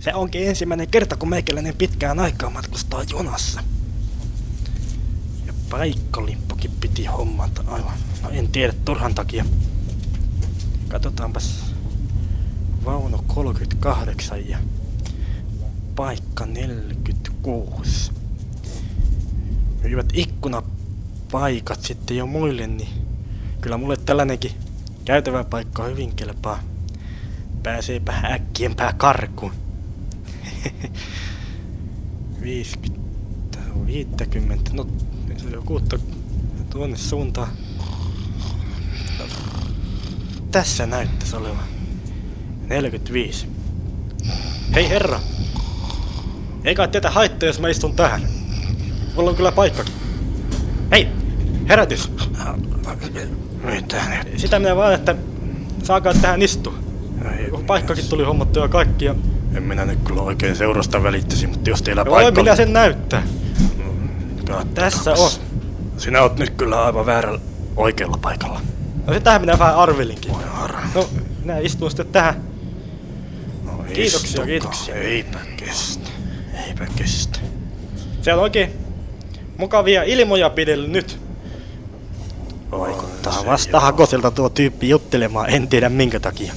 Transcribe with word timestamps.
Se 0.00 0.14
onkin 0.14 0.48
ensimmäinen 0.48 0.88
kerta, 0.88 1.16
kun 1.16 1.28
meikäläinen 1.28 1.76
pitkään 1.76 2.18
aikaa 2.18 2.50
matkustaa 2.50 3.02
junassa. 3.10 3.62
Ja 5.46 5.52
paikkalimppukin 5.70 6.70
piti 6.80 7.04
hommata 7.04 7.64
aivan. 7.66 7.98
No 8.22 8.30
en 8.30 8.48
tiedä 8.48 8.72
turhan 8.84 9.14
takia. 9.14 9.44
Katsotaanpas. 10.88 11.64
Vauno 12.84 13.24
38 13.26 14.48
ja 14.48 14.58
paikka 15.94 16.46
46. 16.46 18.12
Myyvät 19.82 20.06
ikkunapaikat 20.12 21.82
sitten 21.82 22.16
jo 22.16 22.26
muille, 22.26 22.66
niin 22.66 22.88
kyllä 23.60 23.76
mulle 23.76 23.96
tällainenkin 23.96 24.52
käytävä 25.04 25.44
paikka 25.44 25.84
hyvin 25.84 26.14
kelpaa. 26.14 26.60
Pääseepä 27.62 28.12
äkkiempää 28.12 28.92
karkuun. 28.92 29.67
50, 32.42 33.58
50, 33.86 34.70
no 34.74 34.86
se 35.36 35.58
on 35.58 35.64
kuutta 35.64 35.98
tuonne 36.70 36.96
suuntaan. 36.96 37.48
No, 39.18 39.24
tässä 40.52 40.86
näyttäisi 40.86 41.36
olevan. 41.36 41.64
45. 42.68 43.46
Hei 44.74 44.88
herra! 44.88 45.20
Ei 46.64 46.74
kai 46.74 46.88
tätä 46.88 47.10
haittaa, 47.10 47.46
jos 47.46 47.60
mä 47.60 47.68
istun 47.68 47.96
tähän. 47.96 48.28
Mulla 49.14 49.30
on 49.30 49.36
kyllä 49.36 49.52
paikkakin. 49.52 49.94
Hei! 50.90 51.08
Herätys! 51.68 52.12
Mitä 53.64 54.02
nyt? 54.08 54.38
Sitä 54.38 54.58
minä 54.58 54.76
vaan, 54.76 54.94
että 54.94 55.16
saakaa 55.82 56.14
tähän 56.14 56.42
istua. 56.42 56.74
Paikkakin 57.66 58.08
tuli 58.08 58.24
hommattua 58.24 58.62
ja 58.62 58.68
kaikki 58.68 59.04
ja... 59.04 59.14
En 59.54 59.62
minä 59.62 59.84
nyt 59.84 59.98
kyllä 60.04 60.22
oikein 60.22 60.56
seurasta 60.56 61.02
välittäisi, 61.02 61.46
mutta 61.46 61.70
jos 61.70 61.82
teillä 61.82 62.04
No, 62.04 62.10
paikka... 62.10 62.42
minä 62.42 62.56
sen 62.56 62.72
näyttää. 62.72 63.22
Katsotaanpas. 64.36 64.74
Tässä 64.74 65.12
on. 65.12 65.30
Sinä 65.98 66.22
oot 66.22 66.38
nyt 66.38 66.50
kyllä 66.50 66.84
aivan 66.84 67.06
väärällä 67.06 67.40
oikealla 67.76 68.18
paikalla. 68.22 68.60
No 69.06 69.14
sitähän 69.14 69.40
minä 69.40 69.58
vähän 69.58 69.76
arvelinkin. 69.76 70.32
Voi 70.32 70.42
harra. 70.52 70.80
No, 70.94 71.08
minä 71.40 71.58
istun 71.58 71.90
sitten 71.90 72.06
tähän. 72.06 72.42
No, 73.64 73.72
Kiitoksia, 73.94 74.24
istukaa. 74.28 74.46
kiitoksia. 74.46 74.94
Eipä 74.94 75.38
kestä. 75.56 76.08
Eipä 76.66 76.86
kestä. 76.96 77.38
Siellä 78.22 78.40
on 78.40 78.42
oikein 78.42 78.72
mukavia 79.58 80.02
ilmoja 80.02 80.50
pidellä 80.50 80.88
nyt. 80.88 81.20
Vaikuttaa 82.70 83.46
Vasta 83.46 83.80
hakoselta 83.80 84.30
tuo 84.30 84.48
tyyppi 84.48 84.88
juttelemaan, 84.88 85.50
en 85.50 85.68
tiedä 85.68 85.88
minkä 85.88 86.20
takia. 86.20 86.52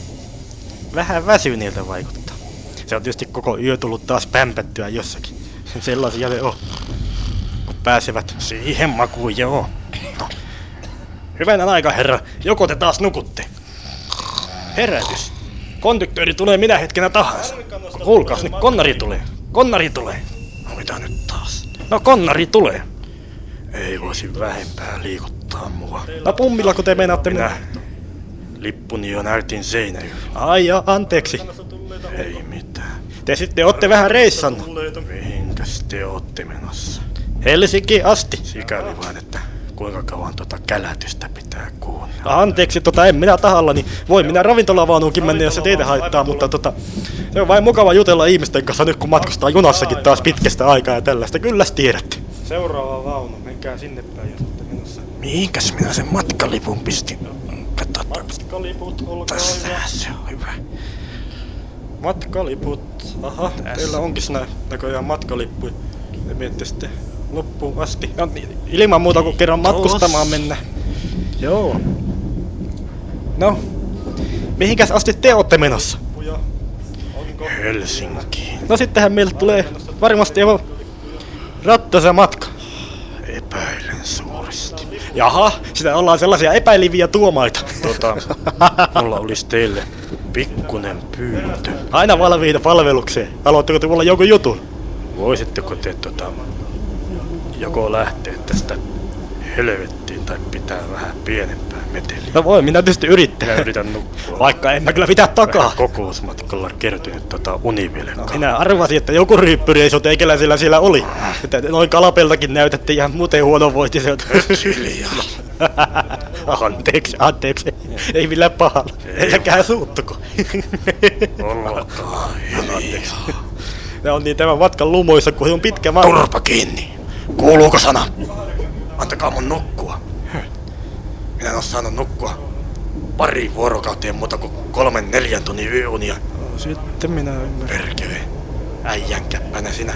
Vähän 0.96 1.26
väsyneeltä 1.26 1.88
vaikuttaa. 1.88 2.21
Se 2.92 2.96
on 2.96 3.04
tietysti 3.04 3.26
koko 3.26 3.58
yö 3.58 3.78
tullut 3.78 4.06
taas 4.06 4.28
pämpättyä 4.28 4.88
jossakin. 4.88 5.38
Sellaisia 5.80 6.30
ne 6.30 6.42
on. 6.42 6.54
Kun 7.66 7.76
pääsevät 7.84 8.36
siihen 8.38 8.90
makuun, 8.90 9.38
joo. 9.38 9.70
No. 10.20 10.30
Hyvänä 11.40 11.66
aika, 11.66 11.92
herra. 11.92 12.20
Joko 12.44 12.68
te 12.68 12.76
taas 12.76 13.00
nukutte? 13.00 13.46
Herätys. 14.78 15.32
Konduktööri 15.80 16.34
tulee 16.34 16.58
minä 16.58 16.78
hetkenä 16.78 17.10
tahansa. 17.10 17.56
Kuulkaas, 18.04 18.44
nyt 18.44 18.54
konnari 18.62 18.94
tulee. 18.94 19.22
Konnari 19.52 19.90
tulee. 19.90 20.22
No 20.70 20.76
mitä 20.76 21.00
nyt 21.00 21.28
taas? 21.28 21.70
No 21.90 22.00
konnari 22.00 22.46
tulee. 22.46 22.82
Ei 23.74 24.02
voisi 24.02 24.40
vähempää 24.40 25.00
liikuttaa 25.04 25.70
mua. 25.70 26.06
No 26.26 26.34
pummilla, 26.34 26.74
kun 26.74 26.86
te 26.86 26.96
meinaatte 26.96 27.30
Minä 27.30 27.58
lippuni 28.58 29.12
jo 29.12 29.22
näytin 29.22 29.64
seinällä. 29.64 30.16
Ai 30.36 30.66
ja, 30.66 30.84
anteeksi. 30.86 31.42
Ei 32.18 32.44
mitään. 32.44 32.71
Te 33.26 33.36
sitten 33.36 33.66
olette 33.66 33.90
vähän 33.90 34.12
reissannut. 34.12 34.68
Mihinkäs 35.08 35.86
te 35.88 36.06
ootte 36.06 36.46
menossa? 36.46 37.02
Helsinki 37.46 38.02
asti. 38.04 38.40
Sikäli 38.44 38.98
vain, 38.98 39.18
että 39.18 39.40
kuinka 39.76 40.04
kauan 40.04 40.36
tota 40.36 40.58
kälätystä 40.68 41.30
pitää 41.34 41.72
kuunnella. 41.80 42.42
Anteeksi, 42.42 42.82
tota 42.82 43.06
en 43.06 43.16
minä 43.16 43.38
tahallani. 43.38 43.86
Voi 44.10 44.24
minä 44.24 44.44
ravintolavaunuunkin 44.44 45.26
mennä, 45.26 45.44
jos 45.44 45.56
se 45.56 45.62
teitä 45.62 45.86
haittaa, 45.86 46.24
mutta 46.24 46.48
tota, 46.48 46.74
se 47.34 47.42
on 47.42 47.48
vain 47.48 47.64
mukava 47.64 47.94
jutella 47.94 48.26
ihmisten 48.26 48.66
kanssa 48.66 48.86
nyt, 48.86 48.98
kun 48.98 49.10
matkustaa 49.10 49.50
junassakin 49.50 49.98
taas 49.98 50.22
pitkästä 50.22 50.68
aikaa 50.68 50.96
ja 50.96 51.02
tällaista. 51.02 51.40
Kyllä 51.40 51.66
tiedätte. 51.76 52.18
Seuraava 52.44 53.04
vaunu, 53.04 53.38
menkää 53.46 53.78
sinne 53.78 54.02
päin, 54.04 54.32
jos 54.32 54.42
olette 54.42 54.64
menossa. 54.64 55.02
Mihinkäs 55.20 55.74
minä 55.74 55.94
sen 55.94 56.08
matkalipun 56.12 56.80
pistin? 56.80 57.20
Katsotaan. 57.76 58.26
Matkaliput, 58.26 59.04
olkaa 59.08 59.38
Tässä 59.38 59.68
hyvä. 59.68 59.80
se 59.86 60.08
on 60.10 60.30
hyvä. 60.30 60.54
Matkaliput. 62.02 62.82
Aha, 63.24 63.52
teillä 63.76 63.98
onkin 63.98 64.24
nää 64.30 64.46
näköjään 64.70 65.04
matkalippuja. 65.04 65.74
Te 66.28 66.34
miette 66.34 66.66
sitten 66.66 66.90
loppuun 67.32 67.84
asti. 67.84 68.10
No, 68.18 68.30
ilman 68.68 69.02
muuta 69.02 69.24
kuin 69.24 69.38
kerran 69.38 69.60
matkustamaan 69.60 70.28
mennä. 70.28 70.58
Joo. 71.40 71.76
No, 73.38 73.60
mihinkäs 74.58 74.92
asti 74.92 75.14
te 75.14 75.34
olette 75.34 75.58
menossa? 75.58 75.98
Helsinkiin. 77.64 78.60
No 78.70 78.78
sittenhän 78.78 79.12
meille 79.12 79.32
tulee 79.32 79.66
varmasti 80.02 80.40
jo 80.40 80.62
rattasa 81.64 82.14
matka. 82.14 82.48
Epäilen 83.28 83.98
suuresti. 84.04 84.88
Jaha, 85.16 85.52
sitä 85.74 85.96
ollaan 85.96 86.20
sellaisia 86.20 86.54
epäiliviä 86.54 87.08
tuomaita. 87.08 87.60
Tota, 87.82 88.16
mulla 89.02 89.20
olisi 89.20 89.46
teille 89.46 89.84
pikkunen 90.34 90.98
pyyntö. 91.18 91.72
Aina 91.92 92.20
valmiita 92.20 92.60
palvelukseen. 92.60 93.28
Haluatteko 93.46 93.80
te 93.80 93.88
mulla 93.88 94.04
jonkun 94.04 94.28
jutun? 94.28 94.62
Voisitteko 95.18 95.76
te 95.76 95.94
tota, 95.94 96.26
joko 97.58 97.92
lähteä 97.92 98.34
tästä 98.46 98.76
helvettiin 99.58 100.26
tai 100.26 100.38
pitää 100.52 100.80
vähän 100.92 101.12
pienempää 101.26 101.80
meteliä? 101.92 102.32
No 102.34 102.44
voi, 102.44 102.62
minä 102.62 102.82
tietysti 102.82 103.08
yrittää. 103.08 103.50
Minä 103.50 103.62
yritän 103.62 103.94
nukkua. 103.94 104.40
Vaikka 104.40 104.72
en 104.72 104.84
mä 104.84 104.94
kyllä 104.94 105.08
pitää 105.08 105.28
takaa. 105.28 105.64
Vähän 105.64 105.78
kokousmatkalla 105.78 106.70
kertynyt 106.80 107.30
tota 107.30 107.60
univelkaa. 107.64 108.34
Minä 108.34 108.58
arvasin, 108.58 108.98
että 108.98 109.14
joku 109.14 109.38
ryyppyreissu 109.38 110.00
teikäläisellä 110.00 110.58
siellä 110.58 110.80
oli. 110.80 111.06
Että 111.44 111.62
noin 111.62 111.90
kalapeltakin 111.90 112.54
näytätte 112.54 112.94
ihan 112.94 113.12
muuten 113.12 113.46
huonovointiselta. 113.46 114.26
Hiljaa. 114.66 115.12
anteeksi, 116.66 117.18
anteeksi. 117.20 117.66
Ei 118.14 118.28
millään 118.28 118.52
pahalla. 118.52 118.94
Älkää 119.34 119.64
suuttuko. 119.64 120.18
Olkaa 121.44 122.30
hiljaa. 122.82 123.52
Ne 124.04 124.12
on 124.12 124.24
niin 124.24 124.38
tämän 124.38 124.58
matkan 124.58 124.92
lumoissa, 124.92 125.32
kun 125.32 125.54
on 125.54 125.62
pitkä 125.62 125.92
matka. 125.92 126.12
Turpa 126.12 126.40
kiinni. 126.40 126.94
Kuuluuko 127.38 127.80
sana? 127.80 128.08
Antakaa 128.98 129.32
mun 129.32 129.50
nukkua. 129.50 130.00
Minä 131.38 131.50
en 131.50 131.56
oo 131.56 131.62
saanut 131.62 131.94
nukkua 131.94 132.52
pari 133.18 133.52
vuorokauteen 133.56 134.16
muuta 134.16 134.38
kuin 134.38 134.54
kolmen 134.72 135.12
neljän 135.12 135.44
tunnin 135.44 135.74
yöunia. 135.74 136.16
Sitten 136.58 137.12
minä 137.12 137.32
ymmärrän. 137.32 137.80
Perkele. 137.80 138.22
Äijän 138.84 139.26
käppänä 139.26 139.72
sinä. 139.72 139.94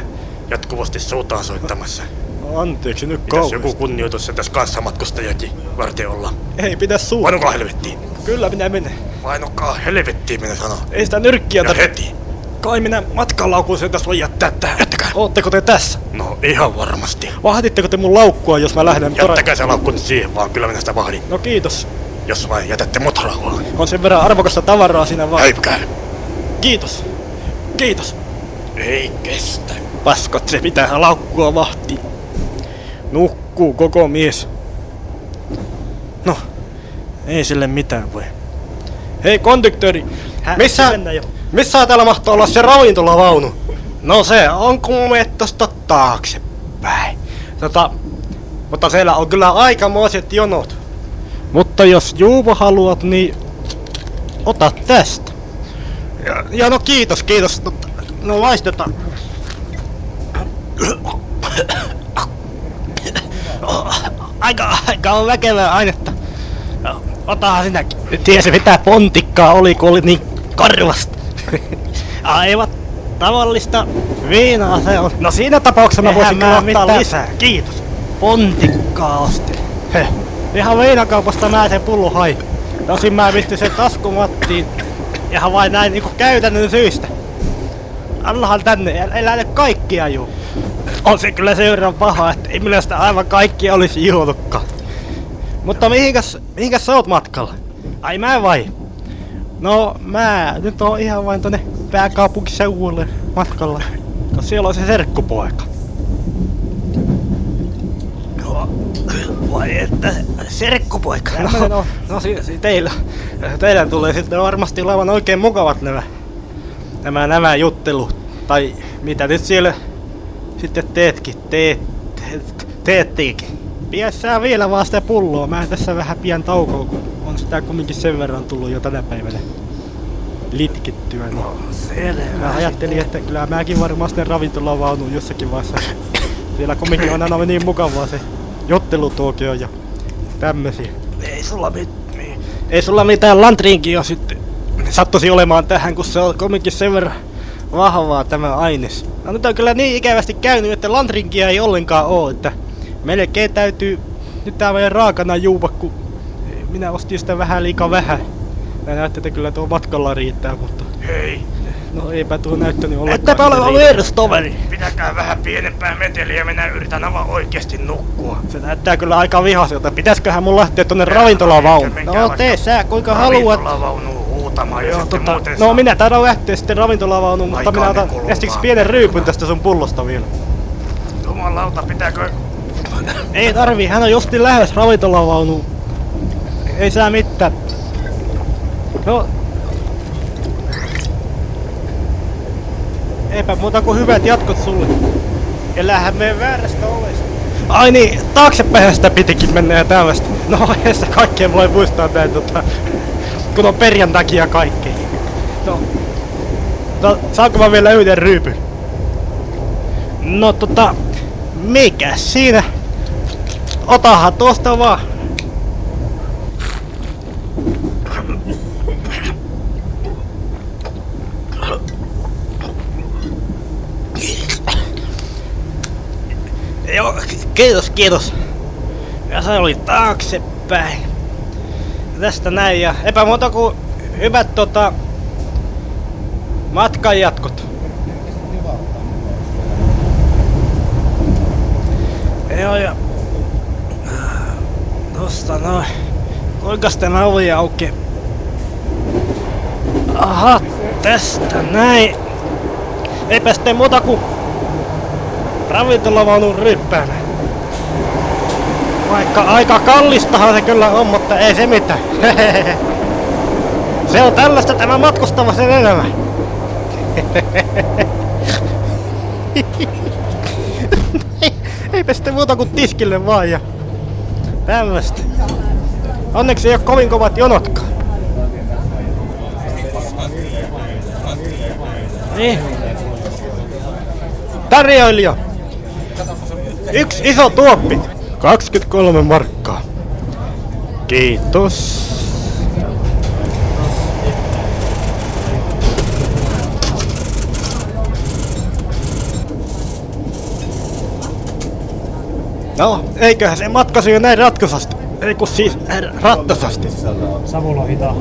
Jatkuvasti 0.50 1.00
suutaan 1.00 1.44
soittamassa. 1.44 2.04
Anteeksi 2.56 3.06
nyt 3.06 3.26
Pitäis 3.26 3.32
kauheasti. 3.42 3.68
joku 3.68 3.74
kunnioitus 3.78 4.26
sen 4.26 4.36
tässä 4.36 4.52
kanssamatkustajakin 4.52 5.52
varten 5.78 6.10
olla. 6.10 6.34
Ei 6.58 6.76
pidä 6.76 6.98
suuttua. 6.98 7.30
Painukaa 7.30 7.52
helvettiin. 7.52 8.00
Kyllä 8.26 8.50
minä 8.50 8.70
menen. 8.70 8.92
Painukaa 9.24 9.74
helvettiin, 9.74 10.42
minä 10.42 10.56
sanon. 10.56 10.78
Ei 10.92 11.06
sitä 11.06 11.20
nyrkkiä 11.20 11.64
tarvitse. 11.64 11.90
heti. 11.90 12.16
Kai 12.62 12.80
minä 12.80 13.04
matkalaukun 13.14 13.78
sen 13.78 13.92
tässä 13.92 14.06
voi 14.06 14.20
jättää 14.20 14.52
tähän. 14.52 14.80
Jättäkää. 14.80 15.12
Ootteko 15.16 15.50
te 15.50 15.62
tässä? 15.62 16.00
No 16.14 16.38
ihan 16.44 16.76
varmasti. 16.78 17.30
Vahditteko 17.44 17.88
te 17.88 17.98
mun 17.98 18.14
laukkua, 18.14 18.60
jos 18.60 18.76
mä 18.76 18.86
lähden? 18.86 19.16
Jättäkää 19.16 19.56
se 19.56 19.66
laukku 19.66 19.92
nyt 19.92 20.02
siihen 20.02 20.36
vaan, 20.36 20.50
kyllä 20.50 20.68
minä 20.68 20.80
sitä 20.80 20.96
vahdin. 20.96 21.22
No 21.30 21.38
kiitos. 21.38 21.88
Jos 22.28 22.50
vain 22.50 22.70
jätätte 22.70 23.00
mut 23.00 23.20
rauhaan. 23.24 23.66
On 23.78 23.88
sen 23.88 24.04
verran 24.04 24.22
arvokasta 24.22 24.62
tavaraa 24.62 25.06
siinä 25.06 25.32
vaan. 25.32 25.42
Häipkää. 25.42 25.80
Kiitos. 26.62 27.04
Kiitos. 27.78 28.16
Ei 28.76 29.12
kestä. 29.24 29.74
Paskot, 30.04 30.50
se 30.50 30.60
pitää 30.60 31.02
laukkua 31.02 31.56
vahtia. 31.56 31.98
Nukkuu 33.12 33.74
koko 33.74 34.08
mies. 34.08 34.48
No, 36.26 36.38
ei 37.28 37.44
sille 37.44 37.68
mitään 37.68 38.14
voi. 38.14 38.24
Hei 39.24 39.40
konduktööri, 39.40 40.06
missä, 40.58 40.92
missä 41.52 41.86
täällä 41.86 42.06
mahtaa 42.06 42.34
olla 42.34 42.48
se 42.48 42.62
ravintolavaunu? 42.62 43.54
No 44.02 44.24
se 44.24 44.50
on 44.50 44.82
kun 44.82 45.10
menet 45.10 45.38
tosta 45.38 45.68
taaksepäin. 45.88 47.18
Tota, 47.60 47.90
mutta 48.72 48.90
siellä 48.90 49.16
on 49.16 49.28
kyllä 49.28 49.52
aikamoiset 49.52 50.34
jonot. 50.34 50.76
Mutta 51.52 51.86
jos 51.86 52.16
Juuvo 52.18 52.56
haluat, 52.56 53.04
niin 53.04 53.36
ota 54.46 54.72
tästä. 54.88 55.32
Ja, 56.26 56.44
ja 56.52 56.70
no 56.70 56.80
kiitos, 56.80 57.24
kiitos. 57.24 57.64
No, 57.64 57.74
no 58.22 58.40
maistetaan. 58.40 58.94
Aika, 64.46 64.78
aika 64.88 65.12
on 65.12 65.28
väkevää 65.28 65.72
ainetta. 65.72 66.12
No, 66.84 67.02
Otahan 67.28 67.64
sinäkin. 67.64 68.00
Tiesi 68.24 68.52
mitä 68.52 68.80
pontikkaa 68.86 69.54
oli, 69.54 69.76
kun 69.76 69.90
oli 69.90 70.02
niin 70.02 70.22
karvasta. 70.56 71.18
Aivan 72.24 72.68
tavallista 73.20 73.88
viinaa 74.30 74.82
se 74.82 75.00
on. 75.00 75.12
No 75.20 75.32
siinä 75.32 75.60
tapauksessa 75.60 76.02
mä 76.02 76.16
voisin 76.16 76.40
kyllä 76.40 76.58
ottaa 76.58 76.98
lisää. 76.98 77.28
Kiitos. 77.38 77.84
Pontikkaa 78.20 79.20
ostin. 79.20 79.56
Heh. 79.94 80.08
Ihan 80.56 80.80
viinakaupasta 80.80 81.50
mä 81.50 81.70
sen 81.70 81.82
pullon 81.82 82.14
hain. 82.14 82.38
Tosin 82.88 83.14
mä 83.14 83.32
pistin 83.32 83.58
sen 83.58 83.72
taskumattiin. 83.72 84.66
Ihan 85.32 85.54
vain 85.54 85.72
näin 85.72 85.92
niinku 85.92 86.10
käytännön 86.18 86.70
syistä. 86.70 87.08
Annahan 88.24 88.64
tänne, 88.64 89.10
nyt 89.36 89.48
kaikkia 89.54 90.08
juu. 90.08 90.30
On 91.06 91.20
se 91.20 91.32
kyllä 91.32 91.56
sen 91.56 91.72
verran 91.72 91.94
paha, 91.94 92.32
että 92.32 92.50
ei 92.50 92.60
minä 92.60 92.82
sitä 92.82 92.98
aivan 92.98 93.26
kaikkia 93.26 93.74
olisi 93.74 94.08
juonutkaan. 94.08 94.66
Mutta 95.64 95.90
mihinkäs, 95.90 96.38
mihinkäs 96.56 96.86
sä 96.86 96.96
oot 96.96 97.08
matkalla? 97.08 97.54
Ai 98.02 98.18
mä 98.18 98.42
vai? 98.42 98.66
No 99.60 99.96
mä 100.06 100.56
nyt 100.62 100.82
on 100.82 101.00
ihan 101.00 101.26
vain 101.26 101.42
tonne 101.42 101.60
pääkaupunkiseudulle 101.92 103.08
matkalla. 103.36 103.82
Koska 104.28 104.42
siellä 104.42 104.68
on 104.68 104.76
se 104.76 104.86
serkkupoika. 104.86 105.64
Vai 109.52 109.78
että 109.78 110.14
serkkupoika? 110.48 111.32
Tämmönen 111.32 111.72
on. 111.72 111.86
No 112.10 112.20
si, 112.20 112.38
si, 112.44 112.58
teillä, 112.58 112.92
teidän 113.60 113.90
tulee 113.90 114.14
sitten 114.14 114.40
varmasti 114.40 114.82
olevan 114.82 115.10
oikein 115.10 115.40
mukavat 115.40 115.82
nämä, 115.82 116.04
nämä, 117.04 117.28
nämä 117.28 117.56
juttelut. 117.56 118.16
Tai 118.48 118.76
mitä 119.02 119.28
nyt 119.28 119.46
siellä 119.46 119.74
sitten 120.58 120.88
teetkin, 120.94 121.36
teet, 121.50 121.80
teet, 122.16 122.68
teettiinkin. 122.84 123.60
Piessää 123.90 124.42
vielä 124.42 124.70
vaan 124.70 124.86
sitä 124.86 125.02
pulloa. 125.02 125.48
Mä 125.48 125.62
en 125.62 125.70
tässä 125.70 125.96
vähän 125.96 126.18
pian 126.18 126.44
taukoa, 126.44 126.86
kun 126.86 127.04
on 127.26 127.38
sitä 127.38 127.62
kumminkin 127.62 127.96
sen 127.96 128.20
verran 128.20 128.44
tullut 128.44 128.70
jo 128.70 128.80
tänä 128.80 129.04
päivänä 129.04 129.40
litkittyä. 130.52 131.28
Niin. 131.28 132.40
Mä 132.40 132.56
ajattelin, 132.56 133.00
että 133.00 133.20
kyllä 133.20 133.48
mäkin 133.48 133.80
varmaan 133.80 134.10
sinne 134.10 134.24
ravintolavaunuun 134.24 135.14
jossakin 135.14 135.52
vaiheessa. 135.52 135.78
Siellä 136.58 136.76
kumminkin 136.76 137.14
on 137.14 137.22
aina 137.22 137.46
niin 137.46 137.66
mukavaa 137.66 138.08
se 138.08 138.20
jottelutuokio 138.68 139.54
ja 139.54 139.70
tämmösiä. 140.40 140.92
Ei 141.22 141.44
sulla 141.44 141.70
mit... 141.70 141.90
niin. 142.18 142.40
Ei 142.70 142.82
sulla 142.82 143.04
mitään 143.04 143.42
lantriinkia 143.42 144.04
sitten 144.04 144.38
sattuisi 144.90 145.30
olemaan 145.30 145.66
tähän, 145.66 145.96
kun 145.96 146.06
se 146.06 146.20
on 146.20 146.38
kumminkin 146.38 146.72
sen 146.72 146.94
verran 146.94 147.16
vahvaa 147.72 148.24
tämä 148.24 148.56
aines. 148.56 149.06
No 149.24 149.32
nyt 149.32 149.46
on 149.46 149.56
kyllä 149.56 149.74
niin 149.74 149.96
ikävästi 149.96 150.34
käynyt, 150.34 150.72
että 150.72 150.92
lantrinkia 150.92 151.50
ei 151.50 151.60
ollenkaan 151.60 152.06
oo, 152.06 152.30
että 152.30 152.52
melkein 153.04 153.54
täytyy 153.54 154.00
nyt 154.46 154.58
tää 154.58 154.74
meidän 154.74 154.92
raakana 154.92 155.36
juupa, 155.36 155.68
kun 155.70 155.92
minä 156.70 156.92
ostin 156.92 157.20
sitä 157.20 157.38
vähän 157.38 157.64
liikaa 157.64 157.90
vähän. 157.90 158.20
Mä 158.88 158.96
näyttää, 158.96 159.20
että 159.20 159.30
kyllä 159.30 159.52
tuo 159.52 159.68
matkalla 159.68 160.14
riittää, 160.14 160.56
mutta 160.56 160.84
Hei, 161.08 161.42
no 161.94 162.12
eipä 162.12 162.38
tuo 162.38 162.56
näyttänyt 162.56 163.00
ollenkaan. 163.00 163.20
Ettäpä 163.20 163.46
ole 163.46 163.56
ollut 163.56 163.68
riittää. 163.68 163.88
vierustoveri. 163.88 164.56
pitäkää 164.70 165.16
vähän 165.16 165.38
pienempää 165.38 165.96
meteliä, 165.96 166.46
minä 166.46 166.68
yritän 166.68 167.04
aivan 167.04 167.30
oikeesti 167.30 167.78
nukkua. 167.78 168.38
Se 168.50 168.60
näyttää 168.60 168.98
kyllä 168.98 169.18
aika 169.18 169.44
vihaselta. 169.44 169.92
Pitäisköhän 169.92 170.44
mun 170.44 170.56
lähteä 170.56 170.86
tonne 170.86 171.06
ravintolavaunuun? 171.06 171.92
No 172.06 172.30
tee 172.30 172.58
sä 172.58 172.84
kuinka 172.84 173.16
haluat. 173.16 173.60
Ravintolavaunuun 173.60 174.25
huutamaan 174.56 174.86
ja 174.86 174.92
Joo, 174.92 175.02
sitten 175.02 175.20
tota, 175.20 175.32
muuten 175.32 175.54
no 175.54 175.60
saa- 175.60 175.74
minä 175.74 175.96
taidan 175.96 176.22
lähteä 176.22 176.56
sitten 176.56 176.78
ravintolavaunuun, 176.78 177.50
mutta 177.50 177.72
minä 177.72 177.90
otan 177.90 178.10
ensiksi 178.28 178.60
pienen 178.60 178.86
ryypyn 178.86 179.24
tästä 179.24 179.46
sun 179.46 179.60
pullosta 179.60 180.06
vielä. 180.06 180.26
Jumalauta, 181.26 181.84
pitääkö... 181.84 182.30
Ei 183.34 183.54
tarvii, 183.54 183.88
hän 183.88 184.04
on 184.04 184.12
justiin 184.12 184.44
lähes 184.44 184.76
ravintolavaunuun. 184.76 185.66
Ei 186.78 186.92
sää 186.92 187.10
mitään. 187.10 187.52
No. 189.06 189.26
Eipä 193.32 193.56
muuta 193.56 193.82
kuin 193.82 194.00
hyvät 194.00 194.26
jatkot 194.26 194.58
sulle. 194.64 194.86
Elähän 195.76 196.16
me 196.16 196.40
väärästä 196.40 196.88
ovesta. 196.88 197.26
Ai 197.70 197.92
niin, 197.92 198.22
taaksepäin 198.34 198.96
sitä 198.96 199.10
pitikin 199.10 199.54
mennä 199.54 199.74
ja 199.74 199.86
tällaista. 199.86 200.28
No 200.48 200.70
ei 200.86 200.94
sitä 200.94 201.06
kaikkea 201.06 201.54
voi 201.54 201.68
muistaa 201.68 202.10
näin 202.14 202.32
tota, 202.32 202.64
kun 203.56 203.66
on 203.66 203.76
perjantaikin 203.76 204.38
ja 204.38 204.48
kaikki. 204.48 204.90
No, 205.66 205.80
no 207.02 207.18
saanko 207.32 207.60
mä 207.60 207.72
vielä 207.72 207.92
yhden 207.92 208.18
ryypyn? 208.18 208.56
No 210.22 210.54
tota, 210.54 210.96
mikä 211.56 212.16
siinä? 212.16 212.64
Otahan 213.88 214.34
tuosta 214.34 214.80
vaan. 214.80 215.00
Joo, 226.96 227.14
kiitos, 227.54 227.90
kiitos. 227.90 228.34
Ja 229.30 229.42
se 229.42 229.52
oli 229.52 229.76
taaksepäin. 229.76 231.15
Tästä 232.20 232.52
näin 232.52 232.82
ja 232.82 232.96
epä 233.04 233.26
muuta 233.26 233.50
kuin 233.50 233.76
hyvät 234.18 234.56
tota 234.56 234.94
matkan 236.72 237.20
jatkot. 237.20 237.66
Joo 242.62 242.76
ja 242.76 242.96
tosta 245.20 245.58
noin. 245.58 245.86
Kuinkas 246.62 246.98
tämä 246.98 247.26
ovi 247.26 247.52
auki? 247.52 247.94
Aha, 250.16 250.62
tästä 251.02 251.62
näin. 251.62 252.16
Eipä 253.30 253.54
sitten 253.54 253.76
muuta 253.76 254.02
kuin 254.02 254.20
ravintolavaunun 255.70 256.56
ryppäänä. 256.56 257.25
Vaikka 259.16 259.42
aika 259.42 259.80
kallistahan 259.80 260.56
se 260.56 260.62
kyllä 260.62 260.88
on, 260.90 261.08
mutta 261.08 261.40
ei 261.40 261.56
se 261.56 261.68
mitään. 261.68 262.00
se 264.12 264.22
on 264.22 264.34
tällaista 264.34 264.74
tämä 264.74 264.98
matkustava 264.98 265.54
sen 265.54 265.70
elämä. 265.70 266.06
Eipä 271.94 272.14
sitten 272.14 272.34
muuta 272.34 272.56
kuin 272.56 272.70
tiskille 272.70 273.26
vaan 273.26 273.50
ja 273.50 273.60
tällaista. 274.66 275.22
Onneksi 276.34 276.70
ei 276.70 276.76
ole 276.76 276.84
kovin 276.84 277.10
kovat 277.10 277.38
jonotkaan. 277.38 277.88
Niin. 282.36 282.60
Tarjoilija. 284.70 285.38
Yksi 286.94 287.30
iso 287.30 287.50
tuoppi. 287.50 288.15
23 288.40 289.22
markkaa. 289.22 289.82
Kiitos. 291.08 292.06
No, 302.78 303.06
eiköhän 303.18 303.58
se 303.58 303.68
matkasi 303.68 304.12
jo 304.12 304.20
näin 304.20 304.38
ratkaisasti. 304.38 304.96
Ei 305.22 305.36
kun 305.36 305.48
siis 305.48 305.78
äh, 305.90 306.02
rattasasti. 306.22 306.88
Savulo 307.46 307.86
hitaa. 307.86 308.16